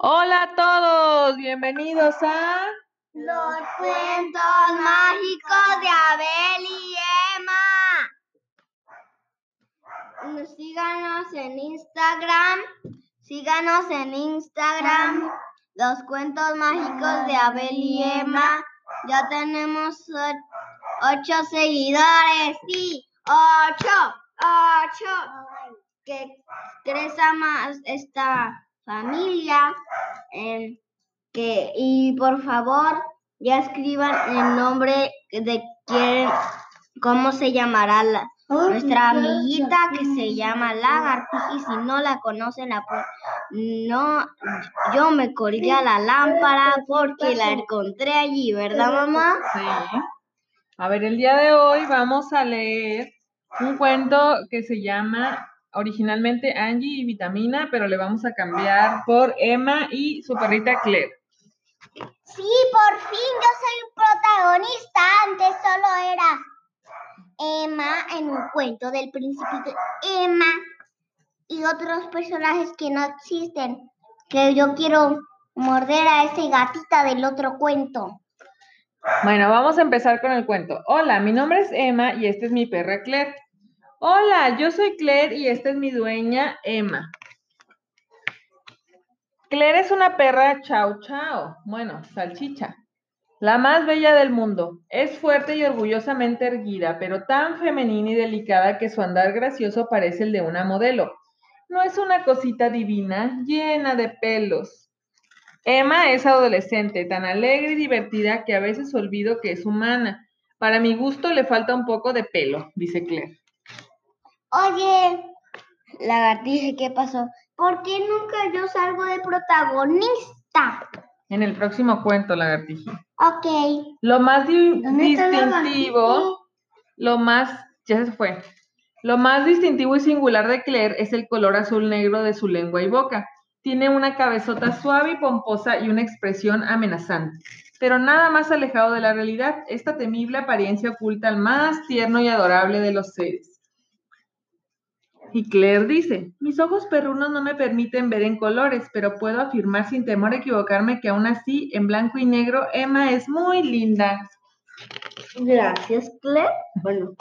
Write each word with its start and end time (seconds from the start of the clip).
Hola 0.00 0.42
a 0.44 0.54
todos, 0.54 1.36
bienvenidos 1.38 2.14
a 2.22 2.68
Los 3.14 3.56
cuentos 3.78 4.80
mágicos 4.80 5.80
de 5.80 5.88
Abel 5.88 6.62
y 6.70 6.94
Emma. 7.36 7.66
Síganos 10.56 11.32
en 11.32 11.58
Instagram. 11.58 12.60
Síganos 13.22 13.90
en 13.90 14.14
Instagram. 14.14 15.32
Los 15.74 16.00
cuentos 16.04 16.54
mágicos 16.54 17.26
de 17.26 17.34
Abel 17.34 17.72
y 17.72 18.04
Emma. 18.04 18.64
Ya 19.08 19.28
tenemos 19.28 19.96
ocho 21.02 21.44
seguidores. 21.50 22.56
Sí, 22.68 23.04
ocho, 23.26 24.14
ocho. 24.44 25.10
Que 26.04 26.40
crezca 26.84 27.32
más 27.32 27.80
esta 27.84 28.64
familia. 28.88 29.74
Eh, 30.32 30.80
que, 31.32 31.72
y 31.76 32.16
por 32.18 32.42
favor, 32.42 33.02
ya 33.38 33.58
escriban 33.58 34.12
el 34.30 34.56
nombre 34.56 35.12
de 35.30 35.62
quién, 35.86 36.28
cómo 37.00 37.32
se 37.32 37.52
llamará 37.52 38.02
la, 38.02 38.28
nuestra 38.48 39.10
amiguita 39.10 39.76
que 39.92 40.04
se 40.06 40.34
llama 40.34 40.74
Lagartija 40.74 41.52
y 41.54 41.60
si 41.60 41.76
no 41.84 42.00
la 42.00 42.18
conocen, 42.20 42.70
la 42.70 42.82
no, 43.50 44.26
yo 44.94 45.10
me 45.10 45.34
colgué 45.34 45.70
a 45.70 45.82
la 45.82 45.98
lámpara 45.98 46.74
porque 46.86 47.36
la 47.36 47.50
encontré 47.50 48.14
allí, 48.14 48.54
¿verdad 48.54 48.90
mamá? 48.90 49.36
Sí. 49.52 49.60
A 50.78 50.88
ver, 50.88 51.04
el 51.04 51.18
día 51.18 51.36
de 51.36 51.52
hoy 51.52 51.84
vamos 51.86 52.32
a 52.32 52.44
leer 52.44 53.12
un 53.60 53.76
cuento 53.76 54.36
que 54.50 54.62
se 54.62 54.80
llama 54.80 55.46
originalmente 55.72 56.52
Angie 56.56 57.00
y 57.00 57.04
Vitamina, 57.04 57.68
pero 57.70 57.86
le 57.86 57.96
vamos 57.96 58.24
a 58.24 58.32
cambiar 58.32 59.02
por 59.06 59.34
Emma 59.38 59.88
y 59.90 60.22
su 60.22 60.34
perrita 60.34 60.80
Claire. 60.82 61.12
Sí, 62.24 62.48
por 62.72 63.00
fin 63.10 63.32
yo 63.42 63.50
soy 63.62 63.78
protagonista. 63.94 65.00
Antes 65.26 65.56
solo 65.62 65.86
era 66.12 67.64
Emma 67.64 68.06
en 68.18 68.30
un 68.30 68.48
cuento 68.52 68.90
del 68.90 69.10
principito 69.10 69.74
Emma 70.22 70.52
y 71.48 71.64
otros 71.64 72.06
personajes 72.08 72.72
que 72.76 72.90
no 72.90 73.04
existen. 73.04 73.88
Que 74.28 74.54
yo 74.54 74.74
quiero 74.74 75.20
morder 75.54 76.06
a 76.06 76.24
ese 76.24 76.48
gatita 76.48 77.04
del 77.04 77.24
otro 77.24 77.56
cuento. 77.58 78.20
Bueno, 79.24 79.48
vamos 79.48 79.78
a 79.78 79.82
empezar 79.82 80.20
con 80.20 80.32
el 80.32 80.44
cuento. 80.44 80.82
Hola, 80.86 81.20
mi 81.20 81.32
nombre 81.32 81.60
es 81.60 81.70
Emma 81.72 82.14
y 82.14 82.26
esta 82.26 82.46
es 82.46 82.52
mi 82.52 82.66
perra 82.66 83.02
Claire. 83.02 83.34
Hola, 84.00 84.56
yo 84.60 84.70
soy 84.70 84.96
Claire 84.96 85.34
y 85.34 85.48
esta 85.48 85.70
es 85.70 85.76
mi 85.76 85.90
dueña 85.90 86.56
Emma. 86.62 87.10
Claire 89.50 89.80
es 89.80 89.90
una 89.90 90.16
perra 90.16 90.60
chao 90.62 91.00
chao, 91.00 91.56
bueno, 91.64 92.04
salchicha, 92.14 92.76
la 93.40 93.58
más 93.58 93.86
bella 93.86 94.14
del 94.14 94.30
mundo. 94.30 94.82
Es 94.88 95.18
fuerte 95.18 95.56
y 95.56 95.64
orgullosamente 95.64 96.46
erguida, 96.46 97.00
pero 97.00 97.24
tan 97.24 97.58
femenina 97.58 98.12
y 98.12 98.14
delicada 98.14 98.78
que 98.78 98.88
su 98.88 99.02
andar 99.02 99.32
gracioso 99.32 99.88
parece 99.90 100.22
el 100.22 100.32
de 100.32 100.42
una 100.42 100.62
modelo. 100.62 101.12
No 101.68 101.82
es 101.82 101.98
una 101.98 102.22
cosita 102.22 102.70
divina, 102.70 103.42
llena 103.46 103.96
de 103.96 104.10
pelos. 104.10 104.92
Emma 105.64 106.12
es 106.12 106.24
adolescente, 106.24 107.04
tan 107.04 107.24
alegre 107.24 107.72
y 107.72 107.74
divertida 107.74 108.44
que 108.44 108.54
a 108.54 108.60
veces 108.60 108.94
olvido 108.94 109.40
que 109.40 109.50
es 109.50 109.66
humana. 109.66 110.24
Para 110.58 110.78
mi 110.78 110.94
gusto 110.94 111.32
le 111.32 111.42
falta 111.44 111.74
un 111.74 111.84
poco 111.84 112.12
de 112.12 112.22
pelo, 112.22 112.70
dice 112.76 113.04
Claire. 113.04 113.40
Oye, 114.50 115.24
lagartija, 116.00 116.76
¿qué 116.78 116.90
pasó? 116.90 117.28
¿Por 117.54 117.82
qué 117.82 117.98
nunca 118.00 118.36
yo 118.54 118.66
salgo 118.68 119.04
de 119.04 119.20
protagonista? 119.20 120.88
En 121.28 121.42
el 121.42 121.54
próximo 121.54 122.02
cuento, 122.02 122.34
lagartija. 122.34 122.92
Ok. 123.18 123.46
Lo 124.00 124.20
más 124.20 124.46
distintivo, 124.46 126.38
lo 126.96 127.18
más, 127.18 127.50
ya 127.86 128.06
se 128.06 128.12
fue. 128.12 128.42
Lo 129.02 129.18
más 129.18 129.44
distintivo 129.44 129.96
y 129.96 130.00
singular 130.00 130.48
de 130.48 130.62
Claire 130.62 130.96
es 130.98 131.12
el 131.12 131.28
color 131.28 131.54
azul 131.56 131.90
negro 131.90 132.22
de 132.22 132.32
su 132.32 132.48
lengua 132.48 132.82
y 132.82 132.88
boca. 132.88 133.28
Tiene 133.62 133.90
una 133.90 134.16
cabezota 134.16 134.72
suave 134.72 135.12
y 135.12 135.16
pomposa 135.16 135.78
y 135.78 135.90
una 135.90 136.00
expresión 136.02 136.64
amenazante. 136.64 137.36
Pero 137.78 137.98
nada 137.98 138.30
más 138.30 138.50
alejado 138.50 138.92
de 138.92 139.00
la 139.00 139.12
realidad, 139.12 139.62
esta 139.68 139.98
temible 139.98 140.38
apariencia 140.38 140.90
oculta 140.90 141.28
al 141.28 141.36
más 141.36 141.86
tierno 141.86 142.20
y 142.20 142.28
adorable 142.28 142.80
de 142.80 142.92
los 142.92 143.12
seres. 143.12 143.57
Y 145.32 145.48
Claire 145.48 145.86
dice, 145.86 146.32
mis 146.40 146.58
ojos 146.58 146.86
perrunos 146.86 147.30
no 147.30 147.42
me 147.42 147.54
permiten 147.54 148.10
ver 148.10 148.22
en 148.22 148.38
colores, 148.38 148.88
pero 148.92 149.18
puedo 149.18 149.40
afirmar 149.40 149.88
sin 149.88 150.04
temor 150.04 150.32
a 150.32 150.36
equivocarme 150.36 151.00
que 151.00 151.08
aún 151.08 151.26
así, 151.26 151.70
en 151.74 151.86
blanco 151.86 152.18
y 152.18 152.24
negro, 152.24 152.66
Emma 152.72 153.12
es 153.12 153.28
muy 153.28 153.62
linda. 153.62 154.28
Gracias, 155.36 156.10
Claire. 156.22 156.52
Bueno. 156.82 157.14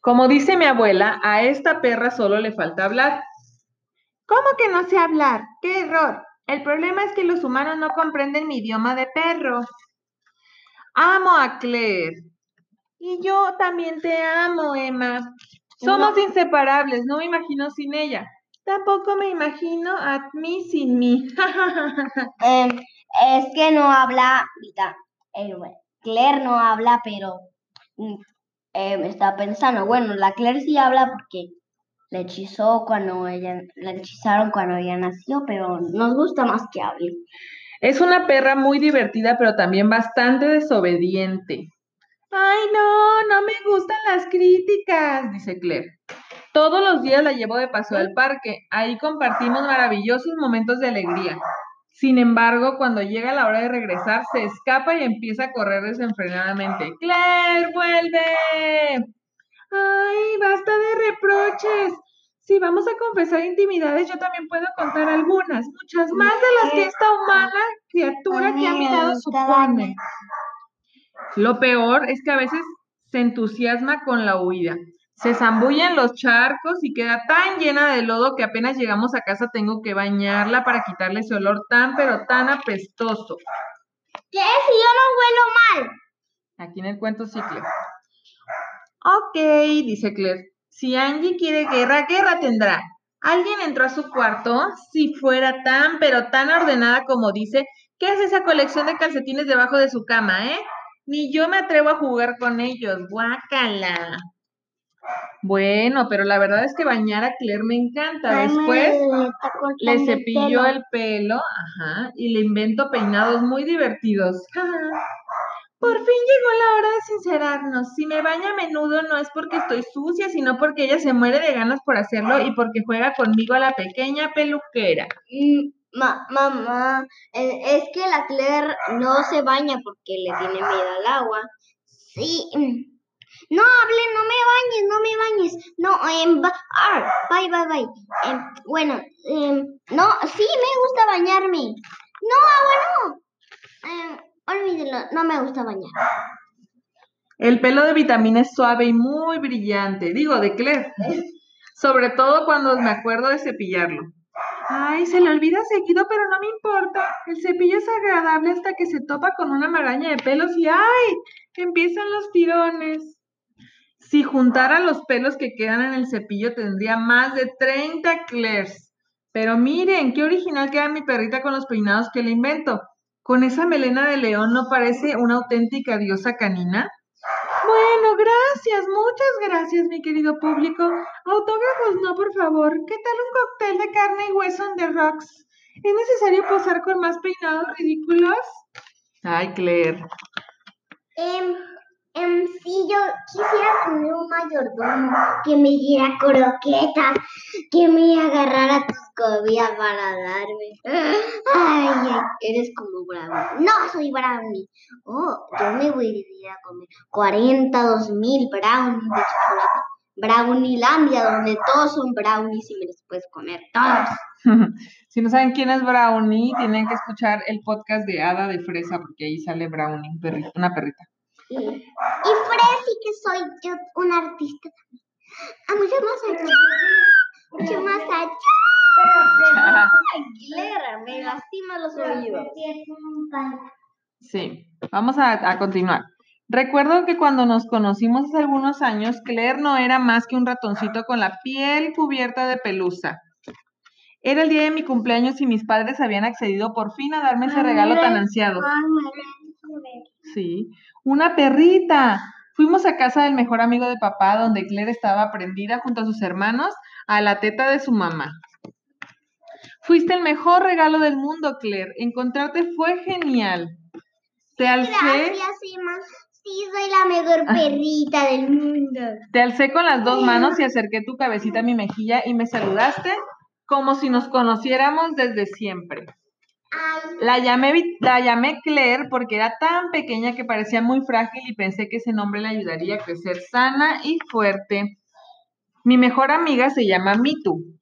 Como 0.00 0.28
dice 0.28 0.56
mi 0.56 0.66
abuela, 0.66 1.20
a 1.22 1.42
esta 1.42 1.80
perra 1.80 2.10
solo 2.10 2.38
le 2.38 2.52
falta 2.52 2.84
hablar. 2.84 3.24
¿Cómo 4.26 4.50
que 4.58 4.68
no 4.68 4.84
sé 4.84 4.98
hablar? 4.98 5.42
¡Qué 5.62 5.80
error! 5.80 6.22
El 6.46 6.62
problema 6.62 7.04
es 7.04 7.12
que 7.12 7.24
los 7.24 7.42
humanos 7.42 7.76
no 7.78 7.88
comprenden 7.88 8.46
mi 8.46 8.58
idioma 8.58 8.94
de 8.94 9.08
perro. 9.12 9.60
Amo 10.94 11.30
a 11.36 11.58
Claire. 11.58 12.22
Y 12.98 13.20
yo 13.22 13.54
también 13.58 14.00
te 14.00 14.22
amo, 14.22 14.74
Emma. 14.76 15.34
Somos 15.76 16.16
inseparables, 16.18 17.04
no 17.04 17.18
me 17.18 17.26
imagino 17.26 17.70
sin 17.70 17.94
ella. 17.94 18.26
Tampoco 18.64 19.16
me 19.16 19.28
imagino 19.28 19.96
a 19.96 20.28
mí 20.32 20.64
sin 20.70 20.98
mí. 20.98 21.28
Em, 22.44 22.80
es 23.22 23.46
que 23.54 23.70
no 23.72 23.90
habla, 23.90 24.44
eh, 25.34 25.54
Claire 26.00 26.42
no 26.42 26.58
habla, 26.58 27.00
pero 27.04 27.38
em, 28.72 29.04
está 29.04 29.36
pensando, 29.36 29.86
bueno, 29.86 30.14
la 30.14 30.32
Claire 30.32 30.60
sí 30.60 30.76
habla 30.76 31.12
porque 31.12 31.50
le 32.10 32.20
hechizó 32.20 32.84
cuando 32.86 33.28
ella, 33.28 33.60
la 33.76 33.92
hechizaron 33.92 34.50
cuando 34.50 34.76
ella 34.76 34.96
nació, 34.96 35.44
pero 35.46 35.80
nos 35.80 36.14
gusta 36.14 36.44
más 36.44 36.62
que 36.72 36.80
hable. 36.82 37.12
Es 37.80 38.00
una 38.00 38.26
perra 38.26 38.56
muy 38.56 38.78
divertida, 38.78 39.36
pero 39.38 39.54
también 39.54 39.90
bastante 39.90 40.46
desobediente. 40.48 41.68
Ay, 42.30 42.58
no, 42.72 43.22
no 43.28 43.42
me 43.46 43.52
gustan 43.70 43.96
las 44.08 44.26
críticas, 44.26 45.32
dice 45.32 45.58
Claire. 45.58 45.98
Todos 46.52 46.80
los 46.80 47.02
días 47.02 47.22
la 47.22 47.32
llevo 47.32 47.56
de 47.56 47.68
paseo 47.68 47.98
al 47.98 48.12
parque. 48.14 48.66
Ahí 48.70 48.98
compartimos 48.98 49.62
maravillosos 49.62 50.32
momentos 50.38 50.80
de 50.80 50.88
alegría. 50.88 51.38
Sin 51.92 52.18
embargo, 52.18 52.76
cuando 52.76 53.00
llega 53.02 53.32
la 53.32 53.46
hora 53.46 53.60
de 53.60 53.68
regresar, 53.68 54.22
se 54.32 54.44
escapa 54.44 54.94
y 54.94 55.04
empieza 55.04 55.44
a 55.44 55.52
correr 55.52 55.82
desenfrenadamente. 55.82 56.92
¡Claire, 57.00 57.72
vuelve! 57.72 59.06
¡Ay, 59.70 60.38
basta 60.40 60.72
de 60.76 61.10
reproches! 61.10 61.98
Si 62.40 62.58
vamos 62.58 62.86
a 62.86 62.96
confesar 62.98 63.44
intimidades, 63.44 64.08
yo 64.08 64.18
también 64.18 64.46
puedo 64.46 64.66
contar 64.76 65.08
algunas, 65.08 65.66
muchas 65.66 66.12
más 66.12 66.32
de 66.32 66.46
las 66.62 66.72
que 66.72 66.82
esta 66.84 67.12
humana 67.12 67.60
criatura 67.88 68.54
que 68.54 68.66
ha 68.68 68.72
mirado 68.74 69.14
supone. 69.16 69.96
Lo 71.36 71.60
peor 71.60 72.08
es 72.08 72.22
que 72.24 72.30
a 72.30 72.36
veces 72.36 72.60
se 73.10 73.20
entusiasma 73.20 74.02
con 74.04 74.24
la 74.24 74.40
huida. 74.40 74.76
Se 75.16 75.34
zambulle 75.34 75.84
en 75.84 75.96
los 75.96 76.14
charcos 76.14 76.78
y 76.82 76.92
queda 76.92 77.22
tan 77.26 77.58
llena 77.58 77.94
de 77.94 78.02
lodo 78.02 78.34
que 78.36 78.44
apenas 78.44 78.76
llegamos 78.76 79.14
a 79.14 79.20
casa 79.20 79.48
tengo 79.52 79.80
que 79.82 79.94
bañarla 79.94 80.64
para 80.64 80.82
quitarle 80.82 81.20
ese 81.20 81.34
olor 81.34 81.60
tan 81.70 81.94
pero 81.94 82.26
tan 82.26 82.48
apestoso. 82.48 83.36
¿Qué 84.30 84.38
si 84.38 84.72
yo 84.72 84.88
no 84.98 85.80
huelo 85.80 85.86
mal? 85.86 85.96
Aquí 86.58 86.80
en 86.80 86.86
el 86.86 86.98
cuento 86.98 87.24
Claire. 87.24 87.62
Ok, 89.04 89.84
dice 89.84 90.12
Claire. 90.12 90.52
Si 90.68 90.96
Angie 90.96 91.36
quiere 91.36 91.66
guerra, 91.66 92.06
guerra 92.06 92.38
tendrá. 92.40 92.82
Alguien 93.20 93.60
entró 93.62 93.84
a 93.84 93.88
su 93.88 94.10
cuarto. 94.10 94.68
Si 94.92 95.14
fuera 95.14 95.62
tan, 95.64 95.98
pero 95.98 96.28
tan 96.30 96.50
ordenada 96.50 97.04
como 97.04 97.32
dice, 97.32 97.66
¿qué 97.98 98.12
es 98.12 98.20
esa 98.20 98.42
colección 98.42 98.86
de 98.86 98.96
calcetines 98.96 99.46
debajo 99.46 99.78
de 99.78 99.88
su 99.88 100.04
cama, 100.04 100.46
eh? 100.46 100.58
Ni 101.06 101.32
yo 101.32 101.48
me 101.48 101.58
atrevo 101.58 101.90
a 101.90 101.98
jugar 101.98 102.36
con 102.38 102.60
ellos, 102.60 102.98
guácala. 103.08 104.18
Bueno, 105.42 106.08
pero 106.08 106.24
la 106.24 106.38
verdad 106.38 106.64
es 106.64 106.74
que 106.76 106.84
bañar 106.84 107.22
a 107.22 107.34
Claire 107.38 107.62
me 107.62 107.76
encanta. 107.76 108.42
Después 108.42 108.98
le 109.78 110.04
cepillo 110.04 110.66
el 110.66 110.82
pelo, 110.90 111.36
ajá, 111.36 112.10
y 112.16 112.32
le 112.32 112.40
invento 112.40 112.90
peinados 112.90 113.42
muy 113.42 113.64
divertidos. 113.64 114.44
Por 115.78 115.94
fin 115.94 116.06
llegó 116.06 116.48
la 116.58 116.78
hora 116.78 116.88
de 116.88 117.00
sincerarnos. 117.02 117.94
Si 117.94 118.06
me 118.06 118.22
baña 118.22 118.50
a 118.50 118.56
menudo 118.56 119.02
no 119.02 119.18
es 119.18 119.28
porque 119.34 119.58
estoy 119.58 119.82
sucia, 119.92 120.30
sino 120.30 120.56
porque 120.56 120.84
ella 120.84 120.98
se 120.98 121.12
muere 121.12 121.38
de 121.38 121.52
ganas 121.52 121.80
por 121.84 121.98
hacerlo 121.98 122.40
y 122.40 122.54
porque 122.54 122.80
juega 122.84 123.12
conmigo 123.12 123.54
a 123.54 123.58
la 123.58 123.72
pequeña 123.72 124.32
peluquera. 124.34 125.06
Mm, 125.96 126.34
mamá, 126.34 127.06
eh, 127.32 127.60
es 127.64 127.84
que 127.94 128.06
la 128.06 128.26
Claire 128.26 128.76
no 129.00 129.22
se 129.30 129.40
baña 129.40 129.76
porque 129.82 130.14
le 130.24 130.36
tiene 130.38 130.54
miedo 130.54 130.90
al 130.98 131.06
agua. 131.06 131.40
Sí. 132.14 132.50
No 133.50 133.62
hable, 133.62 134.02
no 134.14 134.22
me 134.24 134.38
bañes, 134.52 134.84
no 134.88 135.00
me 135.00 135.16
bañes. 135.16 135.52
No, 135.78 135.90
em, 136.08 136.42
ah, 136.44 137.12
bye, 137.30 137.48
bye, 137.50 137.66
bye. 137.66 137.86
Em, 138.24 138.40
bueno, 138.66 139.00
em, 139.24 139.66
no, 139.90 140.08
sí 140.36 140.46
me 140.64 140.72
gusta 140.82 141.06
bañarme. 141.06 141.74
No, 142.28 142.36
agua 142.58 142.74
no. 142.84 143.20
Em, 143.90 144.18
olvídelo, 144.46 144.98
no 145.12 145.24
me 145.24 145.40
gusta 145.42 145.64
bañar. 145.64 145.90
El 147.38 147.60
pelo 147.60 147.84
de 147.84 147.92
vitamina 147.94 148.40
es 148.40 148.54
suave 148.54 148.86
y 148.86 148.92
muy 148.92 149.38
brillante. 149.38 150.12
Digo, 150.12 150.36
de 150.40 150.54
Claire. 150.54 150.92
Sobre 151.74 152.10
todo 152.10 152.46
cuando 152.46 152.76
me 152.78 152.90
acuerdo 152.90 153.28
de 153.28 153.38
cepillarlo. 153.38 154.15
Ay, 154.68 155.06
se 155.06 155.20
le 155.20 155.30
olvida 155.30 155.58
seguido, 155.68 156.06
pero 156.08 156.22
no 156.28 156.40
me 156.40 156.48
importa. 156.48 157.14
El 157.26 157.40
cepillo 157.40 157.78
es 157.78 157.88
agradable 157.88 158.50
hasta 158.50 158.74
que 158.74 158.86
se 158.86 159.00
topa 159.06 159.32
con 159.36 159.50
una 159.50 159.68
maraña 159.68 160.10
de 160.10 160.16
pelos 160.16 160.56
y 160.56 160.66
¡ay! 160.66 161.14
Empiezan 161.56 162.10
los 162.10 162.30
tirones. 162.32 163.16
Si 164.00 164.22
juntara 164.22 164.80
los 164.80 165.02
pelos 165.06 165.36
que 165.36 165.54
quedan 165.56 165.82
en 165.82 165.94
el 165.94 166.08
cepillo, 166.08 166.54
tendría 166.54 166.96
más 166.96 167.34
de 167.34 167.52
30 167.58 168.24
Claires. 168.26 168.92
Pero 169.32 169.56
miren, 169.56 170.12
qué 170.14 170.24
original 170.24 170.70
queda 170.70 170.88
mi 170.88 171.02
perrita 171.02 171.42
con 171.42 171.52
los 171.52 171.66
peinados 171.66 172.08
que 172.12 172.22
le 172.22 172.30
invento. 172.30 172.80
Con 173.22 173.44
esa 173.44 173.66
melena 173.66 174.08
de 174.08 174.16
león, 174.16 174.52
¿no 174.52 174.66
parece 174.70 175.16
una 175.16 175.36
auténtica 175.36 175.98
diosa 175.98 176.34
canina? 176.34 176.88
Bueno, 177.66 178.16
gracias, 178.16 178.86
muchas 178.86 179.48
gracias, 179.48 179.86
mi 179.88 180.00
querido 180.00 180.38
público. 180.38 180.84
Autógrafos 181.24 182.00
no, 182.00 182.14
por 182.14 182.32
favor. 182.34 182.72
¿Qué 182.86 182.94
tal 182.94 183.14
un 183.26 183.32
cóctel 183.34 183.78
de 183.78 183.92
carne 183.92 184.26
y 184.28 184.32
hueso 184.32 184.62
on 184.64 184.76
the 184.76 184.86
rocks? 184.88 185.46
¿Es 185.82 185.94
necesario 185.94 186.46
posar 186.48 186.82
con 186.82 187.00
más 187.00 187.16
peinados 187.18 187.66
ridículos? 187.76 188.38
Ay, 189.24 189.52
Claire. 189.54 190.04
Em, 191.16 191.56
em, 192.14 192.46
sí, 192.62 192.86
yo 192.88 192.98
quisiera 193.32 193.74
tener 193.86 194.14
un 194.14 194.28
mayordomo 194.28 195.16
que 195.44 195.56
me 195.56 195.70
diera 195.70 196.16
croquetas, 196.20 197.18
que 197.70 197.88
me 197.88 198.20
agarrara 198.20 198.86
tus 198.86 198.98
comidas 199.16 199.70
para 199.72 200.12
darme. 200.12 200.70
Ay, 201.54 202.05
eres 202.40 202.70
como 202.76 203.04
Brownie. 203.06 203.64
No 203.66 203.72
soy 203.92 204.10
Brownie. 204.10 204.66
Oh, 205.04 205.36
yo 205.58 205.72
me 205.72 205.90
voy 205.90 206.06
a 206.06 206.10
ir 206.10 206.50
a 206.50 206.56
comer 206.66 206.88
42 207.10 208.10
mil 208.10 208.48
brownies 208.50 209.02
de 209.02 209.22
chocolate. 209.22 209.80
Brownielandia, 210.18 211.30
donde 211.30 211.58
todos 211.72 211.94
son 211.94 212.12
brownies 212.14 212.70
y 212.70 212.74
me 212.80 212.86
los 212.86 213.02
puedes 213.06 213.24
comer 213.30 213.60
todos. 213.74 214.08
si 215.08 215.20
no 215.20 215.28
saben 215.28 215.52
quién 215.52 215.68
es 215.68 215.82
Brownie, 215.84 216.54
tienen 216.56 216.88
que 216.88 216.94
escuchar 216.94 217.42
el 217.46 217.60
podcast 217.62 218.06
de 218.06 218.22
Hada 218.22 218.48
de 218.48 218.60
Fresa, 218.60 218.98
porque 218.98 219.26
ahí 219.26 219.38
sale 219.40 219.68
Brownie, 219.68 220.08
un 220.08 220.18
perrito- 220.20 220.52
una 220.54 220.74
perrita. 220.74 221.04
Y, 221.50 221.56
y 221.58 221.60
Fresi, 222.48 222.92
que 223.04 223.12
soy 223.22 223.38
yo 223.62 223.74
un 223.96 224.12
artista 224.12 224.70
también. 224.70 225.04
A 225.68 225.74
mucho 225.74 225.96
más 226.02 226.40
allá. 226.40 226.54
Mucho 227.52 227.80
más 227.82 228.02
allá. 228.02 228.30
Ay, 230.14 230.22
Claire, 230.48 230.98
me 231.04 231.22
lastima 231.66 231.78
los 231.78 231.96
oídos. 231.96 232.46
Sí, 234.20 234.66
vamos 234.90 235.18
a, 235.18 235.50
a 235.50 235.58
continuar. 235.58 236.04
Recuerdo 236.48 237.04
que 237.06 237.16
cuando 237.16 237.44
nos 237.44 237.66
conocimos 237.66 238.26
hace 238.26 238.38
algunos 238.38 238.80
años, 238.82 239.20
Claire 239.24 239.60
no 239.60 239.76
era 239.76 239.98
más 239.98 240.26
que 240.26 240.36
un 240.36 240.46
ratoncito 240.46 241.04
con 241.04 241.18
la 241.20 241.38
piel 241.42 241.92
cubierta 241.94 242.46
de 242.46 242.56
pelusa. 242.56 243.20
Era 244.22 244.42
el 244.42 244.48
día 244.48 244.62
de 244.62 244.70
mi 244.70 244.82
cumpleaños 244.82 245.40
y 245.40 245.46
mis 245.46 245.64
padres 245.64 246.00
habían 246.00 246.24
accedido 246.24 246.72
por 246.72 246.92
fin 246.94 247.14
a 247.14 247.20
darme 247.20 247.46
ese 247.46 247.62
regalo 247.62 247.94
tan 247.96 248.16
ansiado. 248.16 248.60
Sí, 250.34 250.68
una 251.04 251.36
perrita. 251.36 252.20
Fuimos 252.54 252.86
a 252.86 252.96
casa 252.96 253.24
del 253.24 253.34
mejor 253.34 253.60
amigo 253.60 253.88
de 253.88 253.96
papá, 254.00 254.38
donde 254.38 254.66
Claire 254.66 254.90
estaba 254.90 255.30
prendida 255.30 255.78
junto 255.80 256.00
a 256.00 256.04
sus 256.06 256.22
hermanos 256.22 256.74
a 257.06 257.20
la 257.20 257.38
teta 257.38 257.70
de 257.70 257.80
su 257.80 257.92
mamá. 257.92 258.32
Fuiste 259.86 260.14
el 260.14 260.22
mejor 260.22 260.62
regalo 260.62 260.98
del 260.98 261.16
mundo, 261.16 261.56
Claire. 261.60 261.92
Encontrarte 261.96 262.72
fue 262.74 262.98
genial. 263.04 263.68
Te 264.56 264.66
alcé, 264.66 264.90
Gracias, 264.92 265.58
Emma. 265.76 265.92
Sí, 266.32 266.64
soy 266.72 266.90
la 266.90 267.22
mejor 267.22 267.46
perrita 267.46 268.30
del 268.30 268.48
mundo. 268.50 269.00
te 269.32 269.40
alcé 269.42 269.72
con 269.72 269.84
las 269.84 270.04
dos 270.04 270.22
manos 270.22 270.58
y 270.60 270.62
acerqué 270.62 271.02
tu 271.04 271.16
cabecita 271.16 271.58
a 271.60 271.62
mi 271.62 271.74
mejilla 271.74 272.22
y 272.24 272.34
me 272.34 272.46
saludaste 272.46 273.10
como 273.66 273.96
si 273.96 274.10
nos 274.10 274.28
conociéramos 274.28 275.14
desde 275.16 275.46
siempre. 275.46 276.06
Ay, 276.70 277.16
La 277.20 277.38
llamé, 277.38 277.96
la 278.00 278.20
llamé 278.20 278.60
Claire 278.62 279.08
porque 279.10 279.36
era 279.36 279.54
tan 279.58 279.90
pequeña 279.90 280.34
que 280.36 280.44
parecía 280.44 280.82
muy 280.82 281.00
frágil 281.04 281.42
y 281.48 281.54
pensé 281.54 281.88
que 281.88 281.96
ese 281.96 282.12
nombre 282.12 282.40
le 282.40 282.48
ayudaría 282.48 282.94
a 282.96 283.04
crecer 283.04 283.40
sana 283.40 284.00
y 284.04 284.18
fuerte. 284.30 284.98
Mi 285.84 285.96
mejor 285.96 286.30
amiga 286.30 286.70
se 286.70 286.86
llama 286.86 287.14
Mitu. 287.16 287.75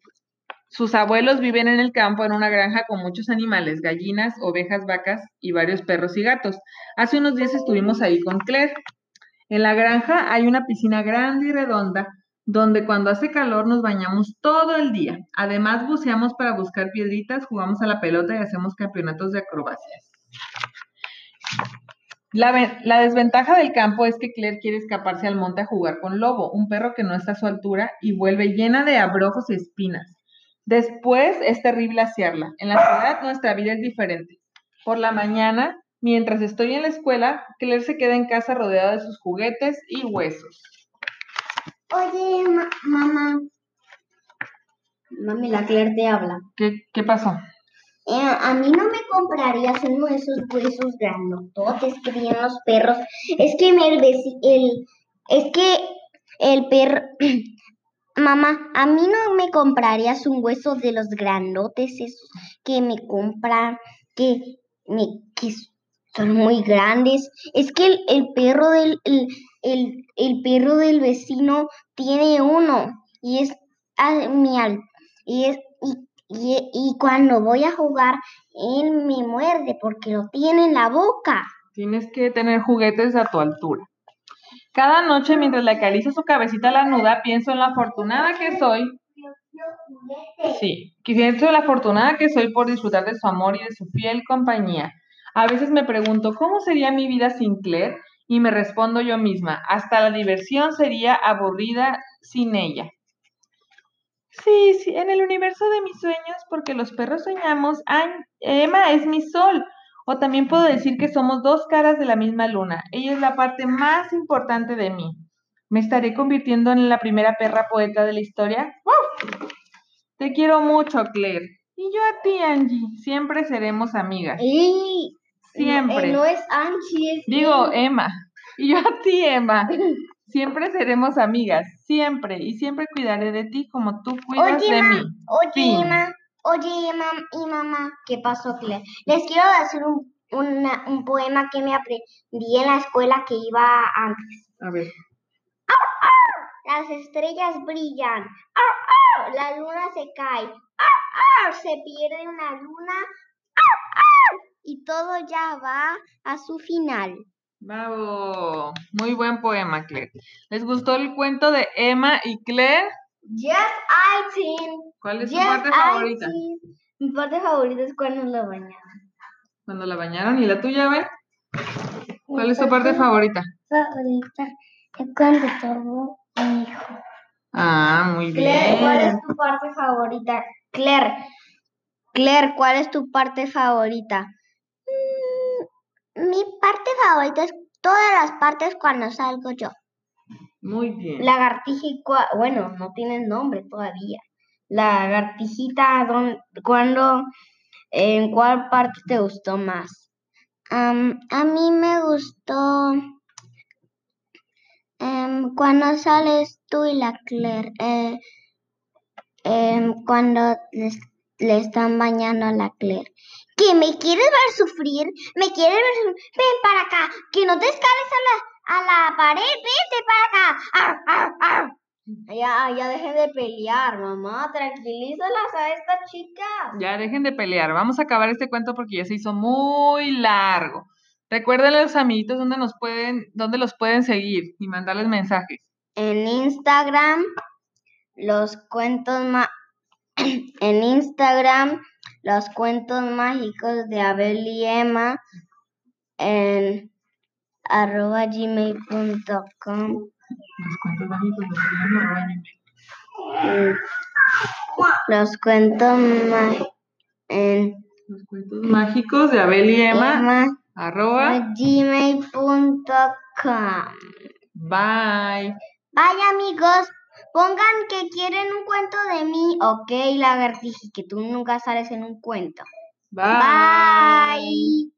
Sus 0.77 0.93
abuelos 0.97 1.39
viven 1.39 1.69
en 1.69 1.79
el 1.79 1.93
campo 1.93 2.25
en 2.25 2.33
una 2.33 2.49
granja 2.49 2.83
con 2.89 3.01
muchos 3.01 3.29
animales, 3.29 3.81
gallinas, 3.81 4.35
ovejas, 4.41 4.85
vacas 4.87 5.25
y 5.39 5.53
varios 5.53 5.83
perros 5.83 6.17
y 6.17 6.23
gatos. 6.25 6.59
Hace 6.97 7.19
unos 7.19 7.37
días 7.37 7.55
estuvimos 7.55 8.03
ahí 8.03 8.19
con 8.19 8.39
Claire. 8.39 8.75
En 9.49 9.63
la 9.63 9.75
granja 9.75 10.33
hay 10.33 10.49
una 10.49 10.67
piscina 10.67 11.05
grande 11.05 11.47
y 11.47 11.53
redonda 11.53 12.09
donde 12.45 12.85
cuando 12.87 13.11
hace 13.11 13.31
calor 13.31 13.69
nos 13.69 13.83
bañamos 13.83 14.35
todo 14.41 14.75
el 14.75 14.91
día. 14.93 15.21
Además 15.37 15.87
buceamos 15.87 16.35
para 16.35 16.57
buscar 16.57 16.91
piedritas, 16.91 17.47
jugamos 17.47 17.81
a 17.81 17.87
la 17.87 18.01
pelota 18.01 18.35
y 18.35 18.39
hacemos 18.39 18.75
campeonatos 18.75 19.31
de 19.31 19.39
acrobacias. 19.39 20.11
La, 22.33 22.81
la 22.83 22.99
desventaja 22.99 23.57
del 23.57 23.71
campo 23.71 24.07
es 24.07 24.17
que 24.19 24.33
Claire 24.33 24.59
quiere 24.59 24.79
escaparse 24.79 25.29
al 25.29 25.37
monte 25.37 25.63
a 25.63 25.67
jugar 25.67 26.01
con 26.01 26.19
Lobo, 26.19 26.51
un 26.51 26.67
perro 26.67 26.95
que 26.97 27.05
no 27.05 27.15
está 27.15 27.31
a 27.31 27.37
su 27.37 27.47
altura 27.47 27.93
y 28.03 28.17
vuelve 28.17 28.55
llena 28.55 28.85
de 28.85 28.99
abrojos 28.99 29.49
y 29.51 29.55
espinas. 29.55 30.24
Después 30.67 31.37
es 31.43 31.63
terrible 31.63 32.01
asearla. 32.01 32.53
En 32.59 32.69
la 32.69 32.77
ciudad 32.79 33.23
nuestra 33.23 33.55
vida 33.55 33.75
es 33.75 33.81
diferente. 33.81 34.39
Por 34.85 34.99
la 34.99 35.13
mañana, 35.13 35.81
mientras 36.01 36.41
estoy 36.43 36.75
en 36.75 36.83
la 36.83 36.89
escuela, 36.89 37.45
Claire 37.59 37.83
se 37.83 37.97
queda 37.97 38.15
en 38.15 38.27
casa 38.27 38.55
rodeada 38.55 38.93
de 38.93 39.01
sus 39.01 39.19
juguetes 39.21 39.79
y 39.89 40.05
huesos. 40.05 40.63
oye, 41.93 42.49
ma- 42.49 42.71
mamá. 42.85 43.41
Mami, 45.11 45.49
la 45.49 45.65
Claire 45.67 45.95
te 45.95 46.07
habla. 46.07 46.41
¿Qué, 46.57 46.83
qué 46.93 47.03
pasó? 47.05 47.31
Eh, 48.07 48.13
a 48.41 48.53
mí 48.55 48.71
no 48.71 48.85
me 48.85 48.99
comprarías 49.11 49.83
uno 49.85 50.07
de 50.07 50.17
esos 50.17 50.39
huesos 50.53 50.97
grandototes 50.99 51.95
que 52.05 52.13
tienen 52.13 52.43
los 52.43 52.59
perros. 52.67 52.99
Es 53.39 53.55
que 53.59 53.73
me 53.73 53.89
el, 53.89 54.01
veci- 54.01 54.39
el 54.43 54.87
es 55.29 55.53
que 55.53 55.77
el 56.41 56.67
perro 56.69 57.01
Mamá, 58.17 58.71
a 58.75 58.87
mí 58.87 59.03
no 59.09 59.35
me 59.35 59.51
comprarías 59.51 60.27
un 60.27 60.39
hueso 60.41 60.77
de 60.77 60.93
los 60.93 61.09
grandotes 61.09 61.93
esos 61.99 62.31
que 62.63 62.81
me 62.81 62.97
compran, 63.09 63.79
que 64.15 64.41
me 64.87 65.07
que 65.35 65.53
son 66.15 66.33
muy 66.33 66.63
grandes. 66.63 67.29
Es 67.55 67.73
que 67.73 67.99
el, 68.07 68.29
perro 68.35 68.71
del 68.71 69.01
el, 69.05 70.07
el, 70.17 70.43
perro 70.43 70.77
del 70.77 71.01
vecino 71.01 71.69
tiene 71.97 72.41
uno 72.41 72.93
y 73.21 73.41
es 73.41 73.53
a 73.97 74.29
mi 74.29 74.59
y 75.25 75.47
es 75.47 75.59
y, 75.83 75.93
y, 76.29 76.71
y 76.73 76.97
cuando 77.01 77.41
voy 77.41 77.65
a 77.65 77.73
jugar 77.73 78.15
él 78.55 78.93
me 78.93 79.27
muerde 79.27 79.77
porque 79.81 80.13
lo 80.13 80.29
tiene 80.29 80.67
en 80.67 80.75
la 80.75 80.89
boca. 80.89 81.43
Tienes 81.73 82.07
que 82.13 82.31
tener 82.31 82.61
juguetes 82.61 83.17
a 83.17 83.25
tu 83.25 83.41
altura. 83.41 83.85
Cada 84.75 85.03
noche, 85.03 85.37
mientras 85.37 85.63
le 85.63 85.71
acaricio 85.71 86.11
su 86.11 86.23
cabecita 86.25 86.73
lanuda, 86.73 87.23
pienso 87.23 87.53
en 87.53 87.61
la 87.61 87.67
afortunada 87.67 88.37
que 88.37 88.59
soy. 88.59 88.91
Sí, 90.59 90.97
pienso 91.05 91.47
en 91.47 91.53
la 91.53 91.61
afortunada 91.61 92.19
que 92.19 92.29
soy 92.29 92.53
por 92.53 92.67
disfrutar 92.67 93.05
de 93.05 93.15
su 93.15 93.25
amor 93.29 93.55
y 93.55 93.63
de 93.63 93.73
su 93.73 93.87
fiel 93.87 94.25
compañía. 94.27 94.93
A 95.37 95.47
veces 95.47 95.71
me 95.71 95.85
pregunto, 95.85 96.35
¿cómo 96.35 96.59
sería 96.59 96.91
mi 96.91 97.07
vida 97.07 97.31
sin 97.31 97.61
Claire? 97.61 97.99
Y 98.27 98.41
me 98.41 98.51
respondo 98.51 99.01
yo 99.01 99.17
misma, 99.17 99.63
hasta 99.69 100.01
la 100.01 100.17
diversión 100.17 100.73
sería 100.73 101.15
aburrida 101.15 102.03
sin 102.23 102.57
ella. 102.57 102.91
Sí, 104.31 104.75
sí, 104.83 104.97
en 104.97 105.09
el 105.09 105.23
universo 105.23 105.69
de 105.71 105.83
mis 105.83 106.01
sueños, 106.01 106.37
porque 106.51 106.75
los 106.75 106.91
perros 106.91 107.23
soñamos, 107.23 107.81
Emma 108.41 108.91
es 108.91 109.07
mi 109.07 109.23
sol. 109.23 109.65
O 110.05 110.19
también 110.19 110.49
puedo 110.49 110.65
decir 110.65 110.97
que 110.99 111.09
somos 111.09 111.43
dos 111.43 111.67
caras 111.69 111.99
de 111.99 112.05
la 112.05 112.17
misma 112.17 112.47
luna. 112.47 112.83
Ella 112.93 113.13
es 113.13 113.21
la 113.21 113.35
parte 113.35 113.67
más 113.67 114.13
importante 114.13 114.77
de 114.77 114.91
mí. 114.91 115.17
¿Me 115.71 115.81
estaré 115.81 116.15
convirtiendo 116.15 116.73
en 116.73 116.89
la 116.89 116.99
primera 116.99 117.37
perra 117.39 117.67
poeta 117.71 118.05
de 118.05 118.13
la 118.13 118.21
historia? 118.21 118.75
¡Uf! 118.85 119.49
Te 120.19 120.33
quiero 120.33 120.61
mucho, 120.61 121.05
Claire. 121.13 121.49
Y 121.77 121.91
yo 121.93 122.01
a 122.01 122.23
ti, 122.23 122.39
Angie. 122.39 122.99
Siempre 123.03 123.45
seremos 123.45 123.95
amigas. 123.95 124.41
Y 124.43 125.17
Siempre. 125.53 126.13
no 126.13 126.25
es 126.25 126.41
Angie, 126.51 127.19
es 127.19 127.25
Digo, 127.27 127.73
Emma. 127.73 128.09
Y 128.59 128.71
yo 128.71 128.79
a 128.79 129.01
ti, 129.03 129.25
Emma. 129.25 129.69
Siempre 130.29 130.71
seremos 130.73 131.19
amigas. 131.19 131.67
Siempre. 131.87 132.39
Y 132.43 132.55
siempre 132.55 132.87
cuidaré 132.93 133.33
de 133.33 133.45
ti 133.45 133.69
como 133.69 134.03
tú 134.03 134.17
cuidas 134.27 134.63
Oye, 134.63 134.75
de 134.75 134.83
ma, 134.83 134.89
mí. 134.91 135.03
Oye. 135.27 135.83
Emma, 135.83 136.13
oye, 136.45 136.91
Emma 136.91 137.07
y 137.33 137.47
mamá, 137.47 137.91
¿qué 138.07 138.19
pasó, 138.23 138.57
Claire? 138.61 138.85
Les 139.07 139.25
quiero 139.27 139.43
decir 139.61 139.83
un, 139.85 140.15
una- 140.31 140.85
un 140.87 141.05
poema 141.05 141.49
que 141.51 141.61
me 141.63 141.75
aprendí 141.75 142.57
en 142.57 142.67
la 142.67 142.79
escuela 142.79 143.25
que 143.27 143.35
iba 143.35 143.85
antes. 143.97 144.49
A 144.61 144.71
ver. 144.71 144.87
La 146.67 146.81
las 146.81 146.91
estrellas 146.91 147.57
brillan. 147.67 148.23
¡Ar, 148.23 149.27
ar! 149.27 149.35
La 149.35 149.57
luna 149.59 149.83
se 149.93 150.07
cae. 150.17 150.45
¡Ar, 150.45 151.47
ar! 151.47 151.55
Se 151.55 151.69
pierde 151.85 152.27
una 152.29 152.53
luna. 152.53 152.95
¡Ar, 152.95 153.97
ar! 153.97 154.41
Y 154.65 154.83
todo 154.85 155.19
ya 155.29 155.57
va 155.63 155.95
a 156.25 156.39
su 156.39 156.59
final. 156.59 157.15
Bravo. 157.61 158.73
Muy 158.93 159.15
buen 159.15 159.41
poema, 159.41 159.85
Claire. 159.87 160.11
¿Les 160.51 160.65
gustó 160.65 160.97
el 160.97 161.15
cuento 161.15 161.51
de 161.51 161.69
Emma 161.77 162.21
y 162.25 162.43
Claire? 162.45 162.89
Yes, 163.35 163.57
I 163.57 164.35
think. 164.35 164.94
¿Cuál 165.05 165.21
es 165.21 165.31
Yes, 165.31 165.47
parte 165.47 165.71
favorita? 165.71 166.29
Mi 166.99 167.11
parte 167.13 167.39
favorita 167.39 167.83
es 167.83 167.95
cuando 167.95 168.23
lo 168.25 168.47
bañaban. 168.49 169.13
Cuando 169.67 169.85
la 169.85 169.97
bañaron. 169.97 170.43
¿Y 170.43 170.47
la 170.47 170.63
tuya, 170.63 170.89
ve? 170.89 171.07
¿Cuál 172.25 172.51
es 172.51 172.59
tu 172.59 172.67
parte 172.71 172.95
favorita? 172.95 173.43
favorita? 173.69 174.49
Es 174.99 175.07
cuando 175.15 175.47
tuvo 175.61 176.19
un 176.41 176.63
hijo. 176.63 176.99
Ah, 177.53 178.13
muy 178.15 178.33
Claire, 178.33 178.79
¿cuál 178.81 178.97
es 178.97 179.05
bien. 179.09 179.21
tu 179.29 179.37
parte 179.37 179.75
favorita? 179.75 180.43
Claire, 180.73 181.15
Claire, 182.15 182.55
¿cuál 182.57 182.77
es 182.77 182.91
tu 182.91 183.11
parte 183.11 183.47
favorita? 183.47 184.23
Mm, 184.87 186.31
mi 186.31 186.43
parte 186.63 186.91
favorita 187.07 187.45
es 187.45 187.53
todas 187.83 188.23
las 188.23 188.33
partes 188.41 188.75
cuando 188.81 189.11
salgo 189.11 189.51
yo. 189.51 189.69
Muy 190.63 190.93
bien. 190.93 191.23
Lagartija 191.23 191.87
y 191.89 192.03
bueno, 192.39 192.71
no 192.79 192.91
tienen 192.95 193.29
nombre 193.29 193.65
todavía. 193.69 194.19
Lagartijita, 194.69 196.05
¿dón- 196.09 196.39
¿cuándo, 196.63 197.25
en 197.91 198.31
cuál 198.33 198.69
parte 198.71 199.01
te 199.07 199.19
gustó 199.19 199.57
más? 199.59 200.11
Am, 200.71 201.21
a 201.31 201.45
mí 201.45 201.71
me 201.71 202.03
gustó 202.03 202.93
em, 204.99 205.55
cuando 205.55 205.97
sales 205.99 206.59
tú 206.69 206.85
y 206.85 206.95
la 206.95 207.13
Claire, 207.27 207.73
eh, 207.79 208.19
em, 209.45 209.85
cuando 210.07 210.41
les- 210.73 210.99
le 211.39 211.59
están 211.59 211.99
bañando 211.99 212.47
a 212.47 212.53
la 212.53 212.71
Claire. 212.79 213.13
¿Que 213.57 213.75
me 213.75 213.97
quieres 213.99 214.29
ver 214.37 214.51
sufrir? 214.57 215.07
¿Me 215.37 215.51
quieres 215.53 215.79
ver 215.79 215.95
sufrir? 216.03 216.33
Ven 216.37 216.57
para 216.63 216.81
acá, 216.83 217.15
que 217.33 217.47
no 217.47 217.59
te 217.59 217.67
escales 217.67 218.11
a 218.19 218.21
la, 218.27 218.37
a 218.75 218.83
la 219.11 219.17
pared, 219.17 219.43
vete 219.67 219.99
para 220.09 220.25
acá. 220.27 220.47
Ar, 220.81 221.03
ar, 221.07 221.33
ar. 221.41 221.73
Ya, 222.07 222.71
ya 222.77 222.89
dejen 222.89 223.15
de 223.15 223.29
pelear, 223.33 223.99
mamá, 223.99 224.51
tranquilízalas 224.53 225.55
a 225.55 225.71
estas 225.71 226.11
chicas. 226.11 226.73
Ya 226.79 226.99
dejen 226.99 227.23
de 227.23 227.33
pelear. 227.33 227.73
Vamos 227.73 227.99
a 227.99 228.03
acabar 228.03 228.29
este 228.29 228.49
cuento 228.49 228.75
porque 228.75 228.99
ya 228.99 229.05
se 229.07 229.15
hizo 229.15 229.33
muy 229.33 230.11
largo. 230.11 230.87
Recuérdenle 231.31 231.79
a 231.79 231.83
los 231.85 231.97
amiguitos 231.97 232.37
dónde 232.37 232.59
nos 232.59 232.75
pueden, 232.79 233.25
dónde 233.33 233.57
los 233.57 233.75
pueden 233.79 234.03
seguir 234.03 234.55
y 234.59 234.69
mandarles 234.69 235.09
mensajes. 235.09 235.59
En 235.95 236.29
Instagram, 236.29 237.25
los 238.17 238.57
cuentos 238.69 239.25
ma 239.25 239.49
en 240.17 240.83
Instagram, 240.83 241.81
los 242.23 242.51
cuentos 242.51 243.03
mágicos 243.03 243.89
de 243.89 244.01
Abel 244.01 244.47
y 244.47 244.65
Emma 244.65 245.19
en 246.19 246.93
arroba 247.65 248.27
gmail.com. 248.27 250.11
Los 250.59 250.77
cuentos 250.83 251.09
mágicos 251.09 251.47
Arroyo. 251.83 252.43
Mm, 253.43 253.75
Los 255.09 255.37
cuentos 255.39 255.99
en 257.29 257.75
Los 258.09 258.25
cuentos 258.27 258.61
mágicos 258.63 259.31
de 259.31 259.41
Abel 259.41 259.71
y 259.71 259.83
Emma. 259.83 260.15
Emma 260.19 260.59
Arroba. 260.75 261.53
gmail.com. 261.57 262.85
Bye. 264.55 265.57
Vaya 265.93 266.31
amigos, 266.31 266.89
pongan 267.33 267.87
que 267.89 268.09
quieren 268.09 268.47
un 268.59 268.65
cuento 268.65 268.97
de 269.17 269.25
mí. 269.25 269.59
Ok, 269.61 269.91
lagartija, 270.17 270.79
que 270.93 271.05
tú 271.05 271.21
nunca 271.21 271.59
sales 271.61 271.91
en 271.91 272.03
un 272.05 272.21
cuento. 272.21 272.65
Bye. 273.11 273.25
Bye. 273.25 274.94